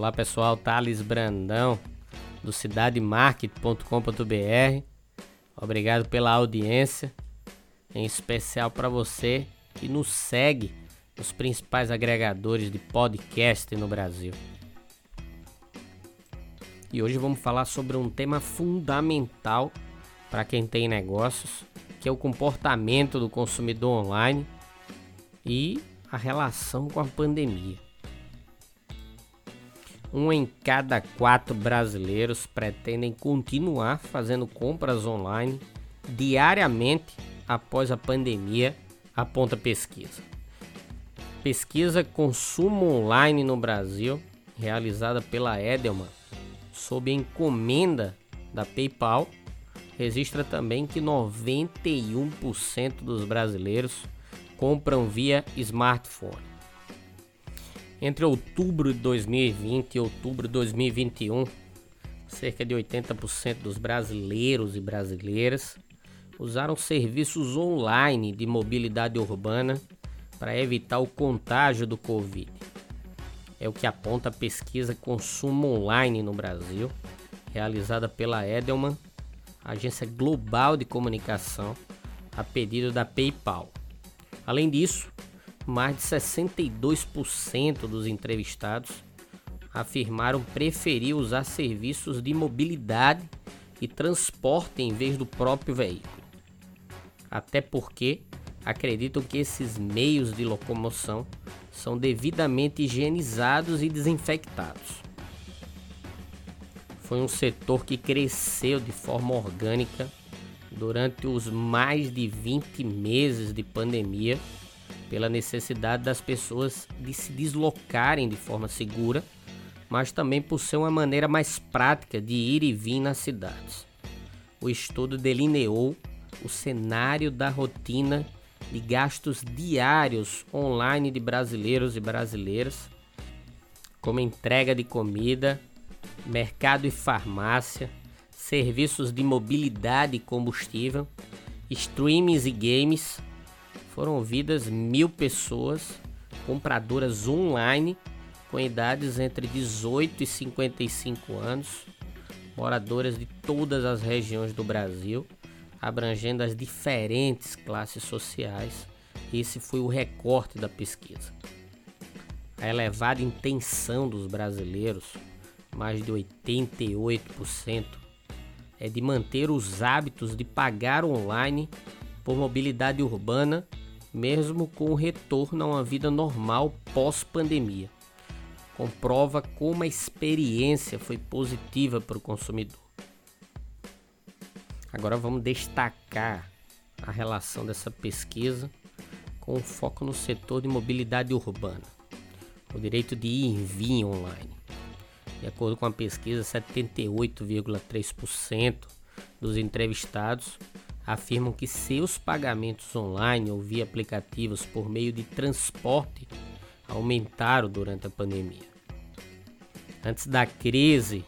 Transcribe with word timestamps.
Olá 0.00 0.10
pessoal, 0.10 0.56
Thales 0.56 1.02
Brandão 1.02 1.78
do 2.42 2.54
cidademarket.com.br. 2.54 4.82
Obrigado 5.54 6.08
pela 6.08 6.30
audiência, 6.30 7.12
em 7.94 8.06
especial 8.06 8.70
para 8.70 8.88
você 8.88 9.46
que 9.74 9.90
nos 9.90 10.08
segue 10.08 10.72
nos 11.18 11.32
principais 11.32 11.90
agregadores 11.90 12.72
de 12.72 12.78
podcast 12.78 13.76
no 13.76 13.86
Brasil. 13.86 14.32
E 16.90 17.02
hoje 17.02 17.18
vamos 17.18 17.38
falar 17.38 17.66
sobre 17.66 17.98
um 17.98 18.08
tema 18.08 18.40
fundamental 18.40 19.70
para 20.30 20.46
quem 20.46 20.66
tem 20.66 20.88
negócios, 20.88 21.62
que 22.00 22.08
é 22.08 22.10
o 22.10 22.16
comportamento 22.16 23.20
do 23.20 23.28
consumidor 23.28 24.06
online 24.06 24.46
e 25.44 25.78
a 26.10 26.16
relação 26.16 26.88
com 26.88 27.00
a 27.00 27.04
pandemia. 27.04 27.89
Um 30.12 30.32
em 30.32 30.48
cada 30.64 31.00
quatro 31.00 31.54
brasileiros 31.54 32.46
pretendem 32.46 33.12
continuar 33.12 33.98
fazendo 33.98 34.46
compras 34.46 35.06
online 35.06 35.60
diariamente 36.08 37.14
após 37.46 37.90
a 37.90 37.96
pandemia, 37.96 38.74
aponta 39.14 39.56
pesquisa. 39.56 40.22
Pesquisa 41.42 42.04
Consumo 42.04 42.86
Online 42.86 43.44
no 43.44 43.56
Brasil, 43.56 44.20
realizada 44.58 45.22
pela 45.22 45.60
Edelman, 45.60 46.08
sob 46.72 47.10
encomenda 47.10 48.16
da 48.52 48.66
PayPal, 48.66 49.28
registra 49.96 50.42
também 50.42 50.86
que 50.86 51.00
91% 51.00 53.02
dos 53.02 53.24
brasileiros 53.24 54.02
compram 54.56 55.08
via 55.08 55.44
smartphone. 55.56 56.49
Entre 58.02 58.24
outubro 58.24 58.94
de 58.94 58.98
2020 59.00 59.94
e 59.94 60.00
outubro 60.00 60.48
de 60.48 60.52
2021, 60.52 61.44
cerca 62.26 62.64
de 62.64 62.74
80% 62.74 63.56
dos 63.62 63.76
brasileiros 63.76 64.74
e 64.74 64.80
brasileiras 64.80 65.76
usaram 66.38 66.74
serviços 66.74 67.56
online 67.56 68.32
de 68.32 68.46
mobilidade 68.46 69.18
urbana 69.18 69.78
para 70.38 70.56
evitar 70.56 70.98
o 70.98 71.06
contágio 71.06 71.86
do 71.86 71.98
Covid. 71.98 72.50
É 73.60 73.68
o 73.68 73.72
que 73.74 73.86
aponta 73.86 74.30
a 74.30 74.32
pesquisa 74.32 74.94
Consumo 74.94 75.68
Online 75.68 76.22
no 76.22 76.32
Brasil, 76.32 76.90
realizada 77.52 78.08
pela 78.08 78.48
Edelman, 78.48 78.96
agência 79.62 80.06
global 80.06 80.78
de 80.78 80.86
comunicação, 80.86 81.76
a 82.34 82.42
pedido 82.42 82.90
da 82.90 83.04
PayPal. 83.04 83.70
Além 84.46 84.70
disso, 84.70 85.12
mais 85.66 85.96
de 85.96 86.02
62% 86.02 87.80
dos 87.80 88.06
entrevistados 88.06 88.90
afirmaram 89.72 90.42
preferir 90.42 91.16
usar 91.16 91.44
serviços 91.44 92.20
de 92.20 92.34
mobilidade 92.34 93.22
e 93.80 93.86
transporte 93.86 94.82
em 94.82 94.92
vez 94.92 95.16
do 95.16 95.24
próprio 95.24 95.74
veículo. 95.74 96.20
Até 97.30 97.60
porque 97.60 98.20
acreditam 98.64 99.22
que 99.22 99.38
esses 99.38 99.78
meios 99.78 100.32
de 100.32 100.44
locomoção 100.44 101.26
são 101.70 101.96
devidamente 101.96 102.82
higienizados 102.82 103.82
e 103.82 103.88
desinfectados. 103.88 105.00
Foi 107.02 107.20
um 107.20 107.28
setor 107.28 107.84
que 107.84 107.96
cresceu 107.96 108.78
de 108.78 108.92
forma 108.92 109.34
orgânica 109.34 110.10
durante 110.70 111.26
os 111.26 111.48
mais 111.48 112.12
de 112.12 112.28
20 112.28 112.84
meses 112.84 113.52
de 113.52 113.62
pandemia 113.62 114.38
pela 115.10 115.28
necessidade 115.28 116.04
das 116.04 116.20
pessoas 116.20 116.86
de 117.00 117.12
se 117.12 117.32
deslocarem 117.32 118.28
de 118.28 118.36
forma 118.36 118.68
segura, 118.68 119.24
mas 119.88 120.12
também 120.12 120.40
por 120.40 120.60
ser 120.60 120.76
uma 120.76 120.90
maneira 120.90 121.26
mais 121.26 121.58
prática 121.58 122.20
de 122.20 122.32
ir 122.32 122.62
e 122.62 122.72
vir 122.72 123.00
nas 123.00 123.18
cidades. 123.18 123.84
O 124.60 124.70
estudo 124.70 125.18
delineou 125.18 125.96
o 126.44 126.48
cenário 126.48 127.28
da 127.28 127.48
rotina 127.48 128.24
de 128.70 128.78
gastos 128.78 129.42
diários 129.44 130.46
online 130.54 131.10
de 131.10 131.18
brasileiros 131.18 131.96
e 131.96 132.00
brasileiras, 132.00 132.88
como 134.00 134.20
entrega 134.20 134.76
de 134.76 134.84
comida, 134.84 135.60
mercado 136.24 136.86
e 136.86 136.90
farmácia, 136.90 137.90
serviços 138.30 139.12
de 139.12 139.24
mobilidade 139.24 140.16
e 140.16 140.20
combustível, 140.20 141.08
streamings 141.68 142.46
e 142.46 142.52
games 142.52 143.20
foram 144.00 144.14
ouvidas 144.14 144.66
mil 144.66 145.10
pessoas 145.10 146.00
compradoras 146.46 147.28
online 147.28 147.98
com 148.50 148.58
idades 148.58 149.18
entre 149.18 149.46
18 149.46 150.22
e 150.22 150.26
55 150.26 151.34
anos, 151.34 151.84
moradoras 152.56 153.18
de 153.18 153.26
todas 153.26 153.84
as 153.84 154.00
regiões 154.00 154.54
do 154.54 154.64
Brasil, 154.64 155.26
abrangendo 155.82 156.42
as 156.42 156.56
diferentes 156.56 157.54
classes 157.54 158.02
sociais. 158.02 158.86
Esse 159.30 159.60
foi 159.60 159.80
o 159.80 159.86
recorte 159.86 160.56
da 160.56 160.66
pesquisa. 160.66 161.34
A 162.56 162.70
elevada 162.70 163.20
intenção 163.20 164.08
dos 164.08 164.26
brasileiros, 164.26 165.12
mais 165.76 166.02
de 166.02 166.10
88%, 166.10 167.84
é 168.78 168.88
de 168.88 169.02
manter 169.02 169.50
os 169.50 169.82
hábitos 169.82 170.34
de 170.34 170.42
pagar 170.42 171.04
online 171.04 171.68
por 172.24 172.34
mobilidade 172.34 173.02
urbana 173.02 173.68
mesmo 174.12 174.66
com 174.66 174.90
o 174.90 174.94
retorno 174.94 175.64
a 175.64 175.66
uma 175.66 175.84
vida 175.84 176.10
normal 176.10 176.74
pós-pandemia. 176.92 177.88
Comprova 178.76 179.40
como 179.42 179.82
a 179.82 179.86
experiência 179.86 180.98
foi 180.98 181.16
positiva 181.18 182.00
para 182.00 182.18
o 182.18 182.20
consumidor. 182.20 182.80
Agora 184.92 185.16
vamos 185.16 185.42
destacar 185.42 186.50
a 187.02 187.10
relação 187.10 187.64
dessa 187.64 187.90
pesquisa 187.90 188.70
com 189.38 189.54
o 189.54 189.60
foco 189.60 190.04
no 190.04 190.12
setor 190.12 190.60
de 190.62 190.68
mobilidade 190.68 191.32
urbana, 191.32 191.80
o 192.74 192.78
direito 192.78 193.16
de 193.16 193.28
ir 193.28 193.60
e 193.60 193.64
vir 193.64 194.04
online. 194.04 194.50
De 195.40 195.46
acordo 195.46 195.76
com 195.76 195.86
a 195.86 195.90
pesquisa, 195.90 196.42
78,3% 196.42 198.76
dos 199.40 199.56
entrevistados 199.56 200.58
afirmam 201.06 201.52
que 201.52 201.66
seus 201.66 202.18
pagamentos 202.18 202.94
online 202.94 203.50
ou 203.50 203.60
via 203.60 203.84
aplicativos 203.84 204.64
por 204.64 204.88
meio 204.88 205.12
de 205.12 205.22
transporte 205.22 206.26
aumentaram 206.88 207.68
durante 207.68 208.06
a 208.06 208.10
pandemia. 208.10 208.68
Antes 210.04 210.26
da 210.26 210.46
crise 210.46 211.24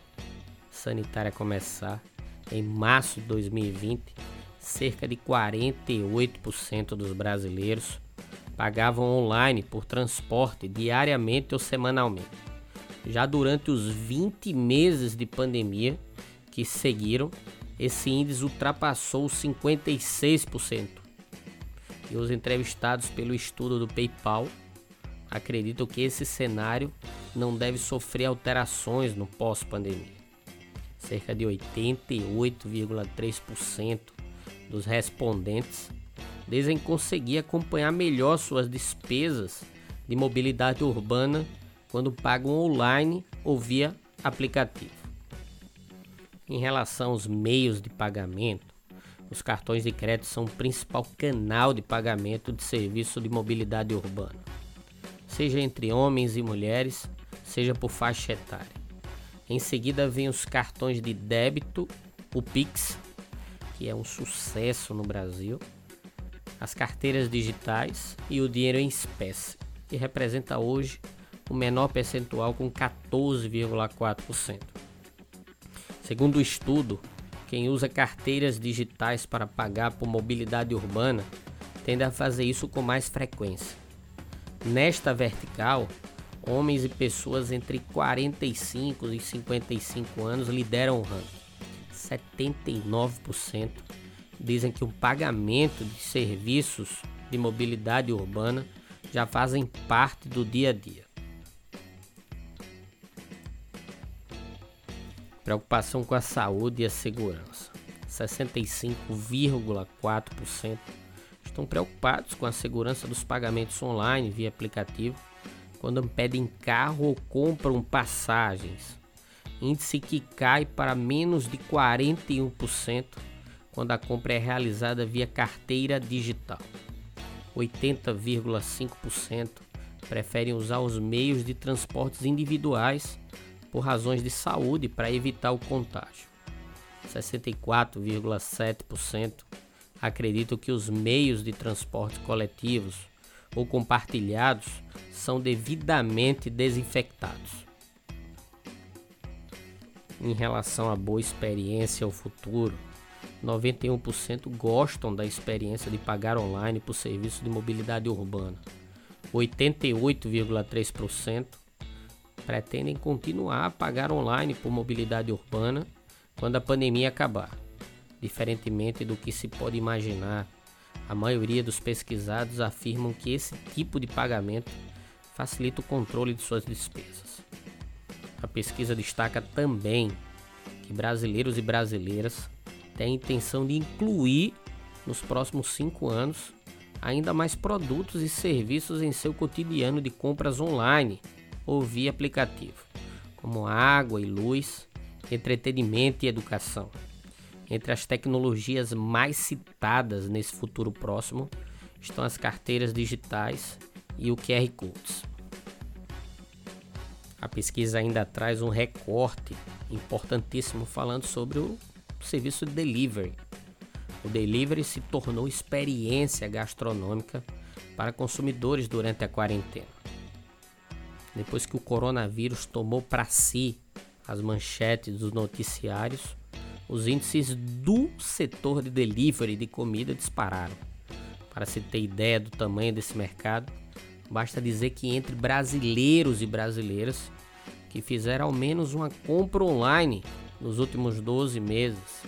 sanitária 0.71 1.31
começar, 1.31 2.03
em 2.51 2.63
março 2.63 3.21
de 3.21 3.27
2020, 3.27 4.15
cerca 4.59 5.07
de 5.07 5.17
48% 5.17 6.89
dos 6.97 7.13
brasileiros 7.13 8.01
pagavam 8.57 9.05
online 9.05 9.63
por 9.63 9.85
transporte 9.85 10.69
diariamente 10.69 11.55
ou 11.55 11.59
semanalmente. 11.59 12.29
Já 13.07 13.27
durante 13.27 13.71
os 13.71 13.89
20 13.89 14.53
meses 14.55 15.17
de 15.17 15.27
pandemia 15.27 15.99
que 16.51 16.65
seguiram, 16.65 17.31
esse 17.79 18.11
índice 18.11 18.43
ultrapassou 18.43 19.27
56%. 19.27 20.89
E 22.11 22.17
os 22.17 22.31
entrevistados 22.31 23.09
pelo 23.09 23.35
estudo 23.35 23.79
do 23.79 23.89
PayPal 23.89 24.47
acreditam 25.31 25.87
que 25.87 26.03
esse 26.03 26.27
cenário 26.27 26.93
não 27.35 27.57
deve 27.57 27.79
sofrer 27.79 28.27
alterações 28.27 29.17
no 29.17 29.27
pós-pandemia. 29.27 30.21
Cerca 30.99 31.35
de 31.35 31.47
88,3% 31.47 33.99
dos 34.71 34.85
respondentes 34.85 35.91
dizem 36.47 36.77
conseguir 36.79 37.39
acompanhar 37.39 37.91
melhor 37.91 38.37
suas 38.37 38.69
despesas 38.69 39.65
de 40.07 40.15
mobilidade 40.15 40.85
urbana 40.85 41.47
quando 41.91 42.13
pagam 42.13 42.53
online 42.53 43.25
ou 43.43 43.59
via 43.59 43.97
aplicativo. 44.23 45.02
Em 46.49 46.59
relação 46.59 47.13
aos 47.13 47.27
meios 47.27 47.81
de 47.81 47.89
pagamento, 47.89 48.75
os 49.31 49.41
cartões 49.41 49.85
de 49.85 49.93
crédito 49.93 50.27
são 50.27 50.45
o 50.45 50.51
principal 50.51 51.07
canal 51.17 51.73
de 51.73 51.81
pagamento 51.81 52.53
de 52.53 52.65
serviço 52.65 53.21
de 53.21 53.29
mobilidade 53.29 53.95
urbana, 53.95 54.41
seja 55.27 55.61
entre 55.61 55.93
homens 55.93 56.37
e 56.37 56.43
mulheres, 56.43 57.09
seja 57.45 57.75
por 57.75 57.91
faixa 57.91 58.33
etária. 58.33 58.83
Em 59.49 59.61
seguida 59.61 60.09
vem 60.09 60.29
os 60.29 60.45
cartões 60.45 61.01
de 61.01 61.15
débito, 61.15 61.87
o 62.35 62.43
Pix, 62.43 62.99
que 63.79 63.89
é 63.89 63.95
um 63.95 64.05
sucesso 64.05 64.93
no 64.93 65.05
Brasil, 65.05 65.61
as 66.61 66.75
carteiras 66.75 67.31
digitais 67.31 68.17
e 68.29 68.41
o 68.41 68.49
dinheiro 68.49 68.79
em 68.79 68.89
espécie, 68.89 69.57
que 69.87 69.97
representa 69.97 70.59
hoje 70.59 71.01
o 71.49 71.55
menor 71.55 71.89
percentual 71.89 72.53
com 72.53 72.69
14,4%. 72.69 74.72
Segundo 76.03 76.37
o 76.37 76.41
estudo, 76.41 77.01
quem 77.47 77.69
usa 77.69 77.89
carteiras 77.89 78.59
digitais 78.59 79.25
para 79.25 79.47
pagar 79.47 79.93
por 79.93 80.09
mobilidade 80.09 80.75
urbana 80.75 81.25
tende 81.85 82.03
a 82.03 82.11
fazer 82.11 82.45
isso 82.45 82.69
com 82.69 82.83
mais 82.83 83.09
frequência. 83.09 83.77
Nesta 84.65 85.15
vertical, 85.15 85.89
homens 86.43 86.85
e 86.85 86.89
pessoas 86.89 87.53
entre 87.53 87.79
45 87.79 89.07
e 89.13 89.21
55 89.21 90.25
anos 90.25 90.49
lideram 90.49 90.99
o 90.99 91.03
ranking. 91.03 91.43
79% 91.95 93.71
dizem 94.39 94.73
que 94.73 94.85
o 94.85 94.89
pagamento 94.89 95.85
de 95.85 96.01
serviços 96.01 97.03
de 97.31 97.39
mobilidade 97.39 98.13
urbana 98.13 98.67
já 99.13 99.27
fazem 99.27 99.67
parte 99.87 100.29
do 100.29 100.45
dia 100.45 100.71
a 100.71 100.73
dia. 100.73 101.12
Preocupação 105.53 106.03
com 106.03 106.15
a 106.15 106.21
saúde 106.23 106.81
e 106.81 106.87
a 106.87 106.91
segurança. 106.91 107.71
65,4% 108.09 110.79
estão 111.45 111.67
preocupados 111.67 112.33
com 112.33 112.47
a 112.47 112.53
segurança 112.53 113.07
dos 113.07 113.23
pagamentos 113.23 113.83
online 113.83 114.31
via 114.31 114.49
aplicativo 114.49 115.15
quando 115.79 116.03
pedem 116.09 116.47
carro 116.47 117.05
ou 117.05 117.15
compram 117.29 117.83
passagens. 117.83 118.99
Índice 119.61 120.01
que 120.01 120.21
cai 120.21 120.65
para 120.65 120.95
menos 120.95 121.47
de 121.47 121.59
41% 121.59 123.05
quando 123.73 123.91
a 123.91 123.99
compra 123.99 124.33
é 124.33 124.39
realizada 124.39 125.05
via 125.05 125.27
carteira 125.27 126.01
digital. 126.01 126.63
80,5% 127.55 129.51
preferem 130.09 130.55
usar 130.55 130.79
os 130.79 130.99
meios 130.99 131.45
de 131.45 131.53
transportes 131.53 132.25
individuais 132.25 133.21
por 133.73 133.81
razões 133.81 134.23
de 134.23 134.31
saúde 134.31 134.89
para 134.89 135.11
evitar 135.11 135.51
o 135.51 135.59
contágio. 135.59 136.31
64,7% 137.09 139.33
acreditam 140.01 140.57
que 140.59 140.71
os 140.71 140.89
meios 140.89 141.43
de 141.43 141.53
transporte 141.53 142.21
coletivos 142.21 143.11
ou 143.57 143.67
compartilhados 143.67 144.69
são 145.11 145.41
devidamente 145.41 146.49
desinfectados. 146.49 147.67
Em 150.21 150.35
relação 150.35 150.89
à 150.91 150.97
boa 150.97 151.21
experiência 151.21 152.05
ao 152.05 152.11
futuro, 152.11 152.75
91% 153.43 154.55
gostam 154.57 155.15
da 155.15 155.25
experiência 155.25 155.91
de 155.91 155.97
pagar 155.99 156.37
online 156.39 156.79
por 156.79 156.95
serviço 156.95 157.43
de 157.43 157.51
mobilidade 157.51 158.09
urbana. 158.09 158.57
88,3% 159.35 161.62
pretendem 162.47 162.95
continuar 162.95 163.67
a 163.67 163.71
pagar 163.71 164.13
online 164.13 164.55
por 164.55 164.71
mobilidade 164.71 165.33
urbana 165.33 165.87
quando 166.39 166.57
a 166.57 166.61
pandemia 166.61 167.09
acabar. 167.09 167.51
Diferentemente 168.21 169.05
do 169.05 169.17
que 169.17 169.33
se 169.33 169.49
pode 169.49 169.77
imaginar, 169.77 170.47
a 171.09 171.15
maioria 171.15 171.63
dos 171.63 171.81
pesquisados 171.81 172.61
afirmam 172.61 173.13
que 173.13 173.33
esse 173.33 173.55
tipo 173.75 173.99
de 173.99 174.07
pagamento 174.07 174.71
facilita 175.35 175.81
o 175.81 175.85
controle 175.85 176.35
de 176.35 176.43
suas 176.43 176.65
despesas. 176.65 177.43
A 178.43 178.47
pesquisa 178.47 178.95
destaca 178.95 179.41
também 179.41 180.11
que 180.83 180.93
brasileiros 180.93 181.59
e 181.59 181.63
brasileiras 181.63 182.49
têm 182.97 183.13
a 183.13 183.15
intenção 183.17 183.67
de 183.67 183.75
incluir 183.75 184.55
nos 185.07 185.21
próximos 185.21 185.69
cinco 185.69 186.09
anos 186.09 186.53
ainda 187.01 187.35
mais 187.35 187.55
produtos 187.55 188.23
e 188.23 188.29
serviços 188.29 189.03
em 189.03 189.11
seu 189.11 189.35
cotidiano 189.35 190.01
de 190.01 190.11
compras 190.11 190.61
online 190.61 191.21
ou 191.67 191.83
via 191.83 192.11
aplicativo, 192.11 192.85
como 193.37 193.67
água 193.67 194.21
e 194.21 194.25
luz, 194.25 194.89
entretenimento 195.31 196.25
e 196.25 196.29
educação. 196.29 196.91
Entre 197.71 197.93
as 197.93 198.05
tecnologias 198.05 198.93
mais 198.93 199.37
citadas 199.37 200.29
nesse 200.29 200.55
futuro 200.55 200.93
próximo 200.93 201.51
estão 202.01 202.25
as 202.25 202.37
carteiras 202.37 202.93
digitais 202.93 203.79
e 204.19 204.31
o 204.31 204.37
QR 204.37 204.69
Codes. 204.77 205.25
A 207.41 207.49
pesquisa 207.49 207.99
ainda 207.99 208.25
traz 208.25 208.63
um 208.63 208.69
recorte 208.69 209.57
importantíssimo 209.91 210.85
falando 210.85 211.25
sobre 211.25 211.59
o 211.59 211.79
serviço 212.21 212.65
de 212.65 212.73
delivery. 212.73 213.33
O 214.25 214.29
delivery 214.29 214.85
se 214.85 215.01
tornou 215.01 215.49
experiência 215.49 216.47
gastronômica 216.47 217.43
para 217.97 218.13
consumidores 218.13 218.87
durante 218.87 219.25
a 219.25 219.29
quarentena. 219.29 219.87
Depois 221.35 221.65
que 221.65 221.77
o 221.77 221.81
coronavírus 221.81 222.67
tomou 222.67 223.01
para 223.01 223.25
si 223.25 223.79
as 224.27 224.41
manchetes 224.41 225.19
dos 225.19 225.33
noticiários, 225.33 226.37
os 226.89 227.07
índices 227.07 227.55
do 227.55 228.11
setor 228.19 228.83
de 228.83 228.91
delivery 228.91 229.57
de 229.57 229.67
comida 229.67 230.15
dispararam. 230.15 230.75
Para 231.53 231.67
se 231.67 231.81
ter 231.81 232.01
ideia 232.01 232.39
do 232.39 232.51
tamanho 232.51 232.93
desse 232.93 233.17
mercado, 233.17 233.73
basta 234.31 234.61
dizer 234.61 234.91
que 234.91 235.15
entre 235.15 235.35
brasileiros 235.35 236.43
e 236.43 236.47
brasileiras 236.47 237.31
que 237.89 238.01
fizeram 238.01 238.47
ao 238.47 238.53
menos 238.53 238.95
uma 238.95 239.11
compra 239.27 239.63
online 239.63 240.23
nos 240.61 240.79
últimos 240.79 241.21
12 241.21 241.61
meses, 241.61 242.23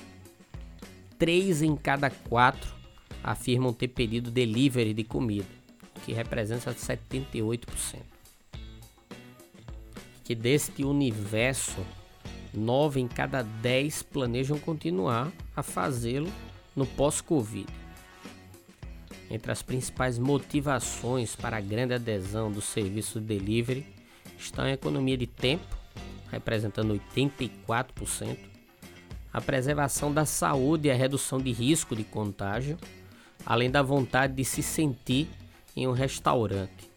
3 1.18 1.62
em 1.62 1.76
cada 1.76 2.10
4 2.10 2.74
afirmam 3.22 3.72
ter 3.72 3.88
pedido 3.88 4.30
delivery 4.30 4.92
de 4.92 5.04
comida, 5.04 5.48
o 5.96 6.00
que 6.00 6.12
representa 6.12 6.74
78%. 6.74 8.13
Que 10.24 10.34
deste 10.34 10.84
universo 10.84 11.84
9 12.52 13.00
em 13.00 13.08
cada 13.08 13.42
10 13.42 14.02
planejam 14.04 14.58
continuar 14.58 15.30
a 15.54 15.62
fazê-lo 15.62 16.32
no 16.74 16.86
pós-Covid. 16.86 17.66
Entre 19.30 19.50
as 19.50 19.62
principais 19.62 20.18
motivações 20.18 21.34
para 21.34 21.56
a 21.56 21.60
grande 21.60 21.94
adesão 21.94 22.50
do 22.50 22.60
serviço 22.60 23.20
de 23.20 23.26
delivery 23.26 23.86
estão 24.38 24.64
a 24.64 24.72
economia 24.72 25.16
de 25.16 25.26
tempo, 25.26 25.76
representando 26.30 27.00
84%, 27.16 28.36
a 29.32 29.40
preservação 29.40 30.12
da 30.12 30.24
saúde 30.24 30.88
e 30.88 30.90
a 30.90 30.94
redução 30.94 31.38
de 31.38 31.50
risco 31.50 31.96
de 31.96 32.04
contágio, 32.04 32.78
além 33.44 33.70
da 33.70 33.82
vontade 33.82 34.34
de 34.34 34.44
se 34.44 34.62
sentir 34.62 35.28
em 35.74 35.88
um 35.88 35.92
restaurante. 35.92 36.93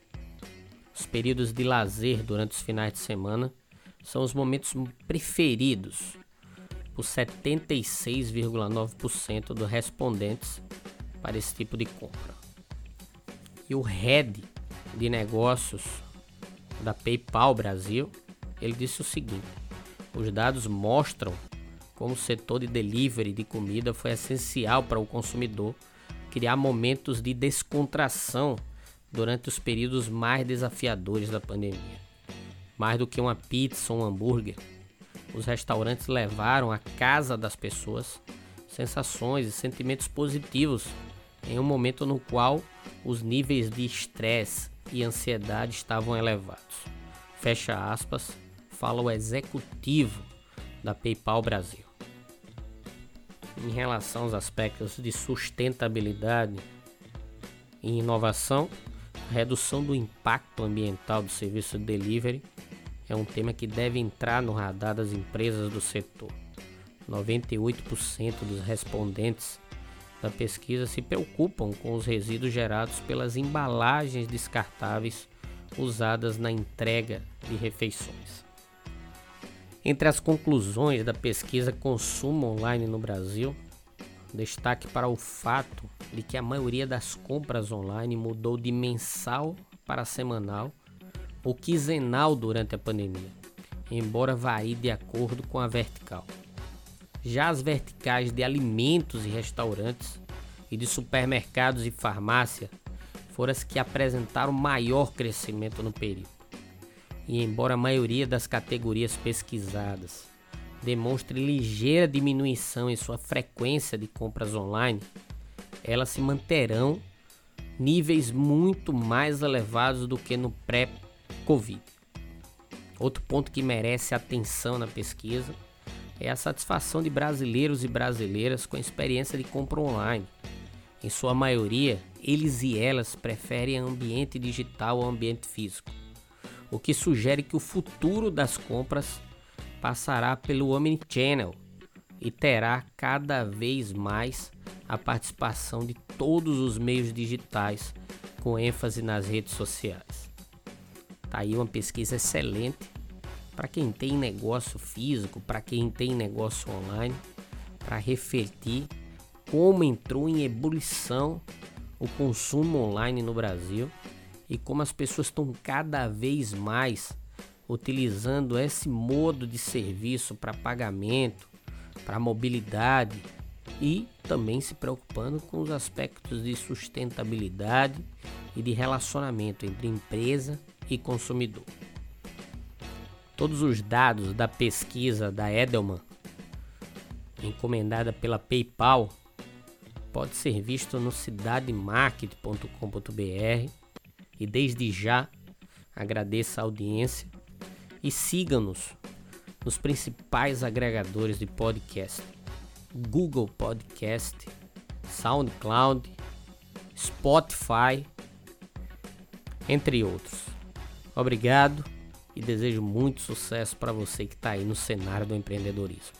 Os 1.00 1.06
períodos 1.06 1.54
de 1.54 1.64
lazer 1.64 2.24
durante 2.24 2.54
os 2.54 2.62
finais 2.62 2.94
de 2.94 3.00
semana 3.00 3.54
são 4.04 4.24
os 4.24 4.34
momentos 4.34 4.74
preferidos 5.08 6.18
por 6.96 7.06
76,9% 7.06 9.54
dos 9.54 9.70
respondentes 9.70 10.60
para 11.22 11.38
esse 11.38 11.54
tipo 11.54 11.78
de 11.78 11.86
compra. 11.86 12.34
E 13.70 13.76
o 13.76 13.82
head 13.82 14.44
de 14.96 15.08
negócios 15.08 15.84
da 16.82 16.96
PayPal 16.96 17.54
Brasil, 17.54 18.10
ele 18.60 18.74
disse 18.74 19.02
o 19.02 19.04
seguinte: 19.04 19.46
os 20.16 20.32
dados 20.32 20.66
mostram 20.66 21.32
como 21.94 22.16
o 22.16 22.18
setor 22.18 22.62
de 22.62 22.68
delivery 22.68 23.34
de 23.34 23.44
comida 23.44 23.94
foi 23.94 24.14
essencial 24.14 24.82
para 24.82 24.98
o 24.98 25.06
consumidor 25.06 25.76
criar 26.32 26.56
momentos 26.56 27.22
de 27.22 27.36
descontração 27.36 28.56
durante 29.12 29.50
os 29.50 29.60
períodos 29.60 30.10
mais 30.10 30.46
desafiadores 30.46 31.30
da 31.30 31.40
pandemia. 31.40 32.02
Mais 32.78 33.00
do 33.00 33.08
que 33.08 33.20
uma 33.20 33.36
pizza 33.36 33.92
ou 33.92 34.02
um 34.02 34.06
hambúrguer, 34.06 34.56
os 35.34 35.46
restaurantes 35.46 36.08
levaram 36.08 36.72
à 36.72 36.78
casa 36.78 37.38
das 37.38 37.56
pessoas 37.56 38.22
sensações 38.68 39.48
e 39.48 39.52
sentimentos 39.52 40.08
positivos 40.08 40.86
em 41.48 41.58
um 41.58 41.64
momento 41.64 42.06
no 42.06 42.20
qual 42.20 42.62
os 43.04 43.22
níveis 43.22 43.70
de 43.70 43.86
estresse 43.86 44.70
e 44.92 45.04
ansiedade 45.04 45.74
estavam 45.74 46.16
elevados. 46.16 46.76
Fecha 47.40 47.92
aspas, 47.92 48.32
fala 48.70 49.02
o 49.02 49.10
executivo 49.10 50.22
da 50.84 50.94
PayPal 50.94 51.42
Brasil. 51.42 51.86
Em 53.64 53.70
relação 53.70 54.24
aos 54.24 54.34
aspectos 54.34 54.98
de 54.98 55.12
sustentabilidade 55.12 56.56
e 57.82 58.00
inovação, 58.00 58.70
redução 59.32 59.84
do 59.84 59.94
impacto 59.94 60.64
ambiental 60.64 61.22
do 61.22 61.30
serviço 61.30 61.78
de 61.78 61.86
delivery 61.86 62.42
é 63.10 63.16
um 63.16 63.26
tema 63.26 63.54
que 63.54 63.66
deve 63.66 64.00
entrar 64.00 64.42
no 64.42 64.54
radar 64.54 64.96
das 64.96 65.14
empresas 65.14 65.72
do 65.72 65.80
setor. 65.80 66.32
98% 67.10 68.34
dos 68.42 68.62
respondentes 68.62 69.60
da 70.22 70.30
pesquisa 70.30 70.86
se 70.86 71.02
preocupam 71.02 71.72
com 71.72 71.94
os 71.94 72.06
resíduos 72.06 72.52
gerados 72.52 73.00
pelas 73.02 73.38
embalagens 73.38 74.28
descartáveis 74.28 75.28
usadas 75.78 76.38
na 76.38 76.52
entrega 76.52 77.22
de 77.48 77.56
refeições. 77.56 78.46
Entre 79.86 80.08
as 80.10 80.20
conclusões 80.20 81.04
da 81.04 81.14
pesquisa 81.14 81.72
Consumo 81.72 82.48
Online 82.48 82.88
no 82.88 83.00
Brasil, 83.00 83.56
destaque 84.34 84.88
para 84.88 85.08
o 85.08 85.16
fato 85.16 85.90
de 86.14 86.22
que 86.22 86.38
a 86.38 86.42
maioria 86.42 86.86
das 86.86 87.16
compras 87.16 87.72
online 87.72 88.16
mudou 88.16 88.58
de 88.58 88.72
mensal 88.72 89.56
para 89.86 90.06
semanal 90.06 90.72
ou 91.44 91.56
quinzenal 91.56 92.36
durante 92.36 92.76
a 92.76 92.78
pandemia, 92.78 93.32
embora 93.90 94.36
varie 94.36 94.76
de 94.76 94.92
acordo 94.92 95.48
com 95.48 95.60
a 95.60 95.68
vertical. 95.68 96.26
Já 97.24 97.50
as 97.50 97.62
verticais 97.62 98.32
de 98.32 98.44
alimentos 98.44 99.26
e 99.26 99.30
restaurantes 99.30 100.20
e 100.70 100.76
de 100.76 100.86
supermercados 100.86 101.86
e 101.86 101.92
farmácia 101.92 102.70
foram 103.32 103.52
as 103.52 103.64
que 103.64 103.80
apresentaram 103.80 104.52
maior 104.52 105.14
crescimento 105.14 105.82
no 105.82 105.92
período. 105.92 106.30
E 107.28 107.42
embora 107.44 107.76
a 107.76 107.78
maioria 107.78 108.26
das 108.26 108.48
categorias 108.48 109.16
pesquisadas 109.16 110.27
demonstre 110.88 111.38
ligeira 111.38 112.08
diminuição 112.08 112.90
em 112.90 112.96
sua 112.96 113.18
frequência 113.18 113.98
de 113.98 114.08
compras 114.08 114.56
online, 114.56 115.02
elas 115.84 116.08
se 116.08 116.22
manterão 116.22 117.02
níveis 117.78 118.32
muito 118.32 118.94
mais 118.94 119.42
elevados 119.42 120.08
do 120.08 120.18
que 120.18 120.38
no 120.38 120.50
pré-Covid. 120.66 121.82
Outro 122.98 123.22
ponto 123.24 123.52
que 123.52 123.62
merece 123.62 124.16
atenção 124.16 124.80
na 124.80 124.88
pesquisa 124.88 125.54
é 126.22 126.30
a 126.30 126.38
satisfação 126.38 127.04
de 127.04 127.10
brasileiros 127.10 127.84
e 127.84 127.88
brasileiras 127.90 128.66
com 128.66 128.78
a 128.78 128.80
experiência 128.80 129.38
de 129.38 129.44
compra 129.44 129.82
online. 129.82 130.26
Em 131.04 131.10
sua 131.10 131.34
maioria, 131.34 132.00
eles 132.24 132.64
e 132.64 132.80
elas 132.80 133.14
preferem 133.14 133.78
ambiente 133.78 134.40
digital 134.40 135.02
ao 135.02 135.10
ambiente 135.10 135.50
físico, 135.50 135.92
o 136.72 136.80
que 136.80 136.94
sugere 136.94 137.44
que 137.44 137.58
o 137.58 137.60
futuro 137.60 138.32
das 138.32 138.58
compras 138.58 139.20
passará 139.82 140.36
pelo 140.36 140.70
Omnichannel 140.70 141.54
e 142.20 142.32
terá 142.32 142.84
cada 142.96 143.44
vez 143.44 143.94
mais 143.94 144.52
a 144.88 144.98
participação 144.98 145.86
de 145.86 145.94
todos 146.18 146.58
os 146.60 146.78
meios 146.78 147.14
digitais, 147.14 147.94
com 148.42 148.58
ênfase 148.58 149.02
nas 149.02 149.28
redes 149.28 149.54
sociais. 149.54 150.30
Tá 151.30 151.40
aí 151.40 151.56
uma 151.56 151.66
pesquisa 151.66 152.16
excelente 152.16 152.90
para 153.56 153.68
quem 153.68 153.92
tem 153.92 154.18
negócio 154.18 154.80
físico, 154.80 155.40
para 155.42 155.62
quem 155.62 155.90
tem 155.90 156.16
negócio 156.16 156.72
online, 156.72 157.16
para 157.80 157.98
refletir 157.98 158.88
como 159.50 159.84
entrou 159.84 160.28
em 160.30 160.44
ebulição 160.44 161.42
o 162.00 162.08
consumo 162.10 162.80
online 162.80 163.22
no 163.22 163.34
Brasil 163.34 163.90
e 164.50 164.58
como 164.58 164.82
as 164.82 164.92
pessoas 164.92 165.28
estão 165.28 165.52
cada 165.64 166.08
vez 166.08 166.54
mais 166.54 167.12
utilizando 167.68 168.58
esse 168.58 168.88
modo 168.88 169.46
de 169.46 169.58
serviço 169.58 170.36
para 170.36 170.54
pagamento, 170.54 171.50
para 172.06 172.20
mobilidade 172.20 173.22
e 173.82 174.08
também 174.24 174.62
se 174.62 174.74
preocupando 174.74 175.42
com 175.42 175.62
os 175.62 175.72
aspectos 175.72 176.44
de 176.44 176.56
sustentabilidade 176.56 178.04
e 178.56 178.62
de 178.62 178.72
relacionamento 178.72 179.66
entre 179.66 179.88
empresa 179.88 180.60
e 180.90 180.98
consumidor. 180.98 181.66
Todos 183.36 183.62
os 183.62 183.82
dados 183.82 184.34
da 184.34 184.48
pesquisa 184.48 185.32
da 185.32 185.52
Edelman, 185.52 186.00
encomendada 187.44 188.12
pela 188.12 188.40
PayPal, 188.40 189.10
pode 190.12 190.36
ser 190.36 190.60
visto 190.62 191.00
no 191.00 191.12
cidademarket.com.br 191.12 193.72
e 194.40 194.48
desde 194.48 194.92
já 194.92 195.28
agradeço 195.96 196.60
a 196.60 196.64
audiência 196.64 197.28
e 198.08 198.12
siga-nos 198.12 198.96
nos 199.66 199.78
principais 199.78 200.64
agregadores 200.64 201.38
de 201.38 201.46
podcast: 201.46 202.24
Google 203.10 203.50
Podcast, 203.50 204.48
SoundCloud, 205.10 206.10
Spotify, 206.98 208.08
entre 209.68 210.06
outros. 210.06 210.46
Obrigado 211.14 211.84
e 212.34 212.42
desejo 212.42 212.82
muito 212.82 213.20
sucesso 213.20 213.76
para 213.76 213.92
você 213.92 214.26
que 214.26 214.36
está 214.36 214.52
aí 214.52 214.64
no 214.64 214.76
cenário 214.76 215.26
do 215.26 215.36
empreendedorismo. 215.36 216.17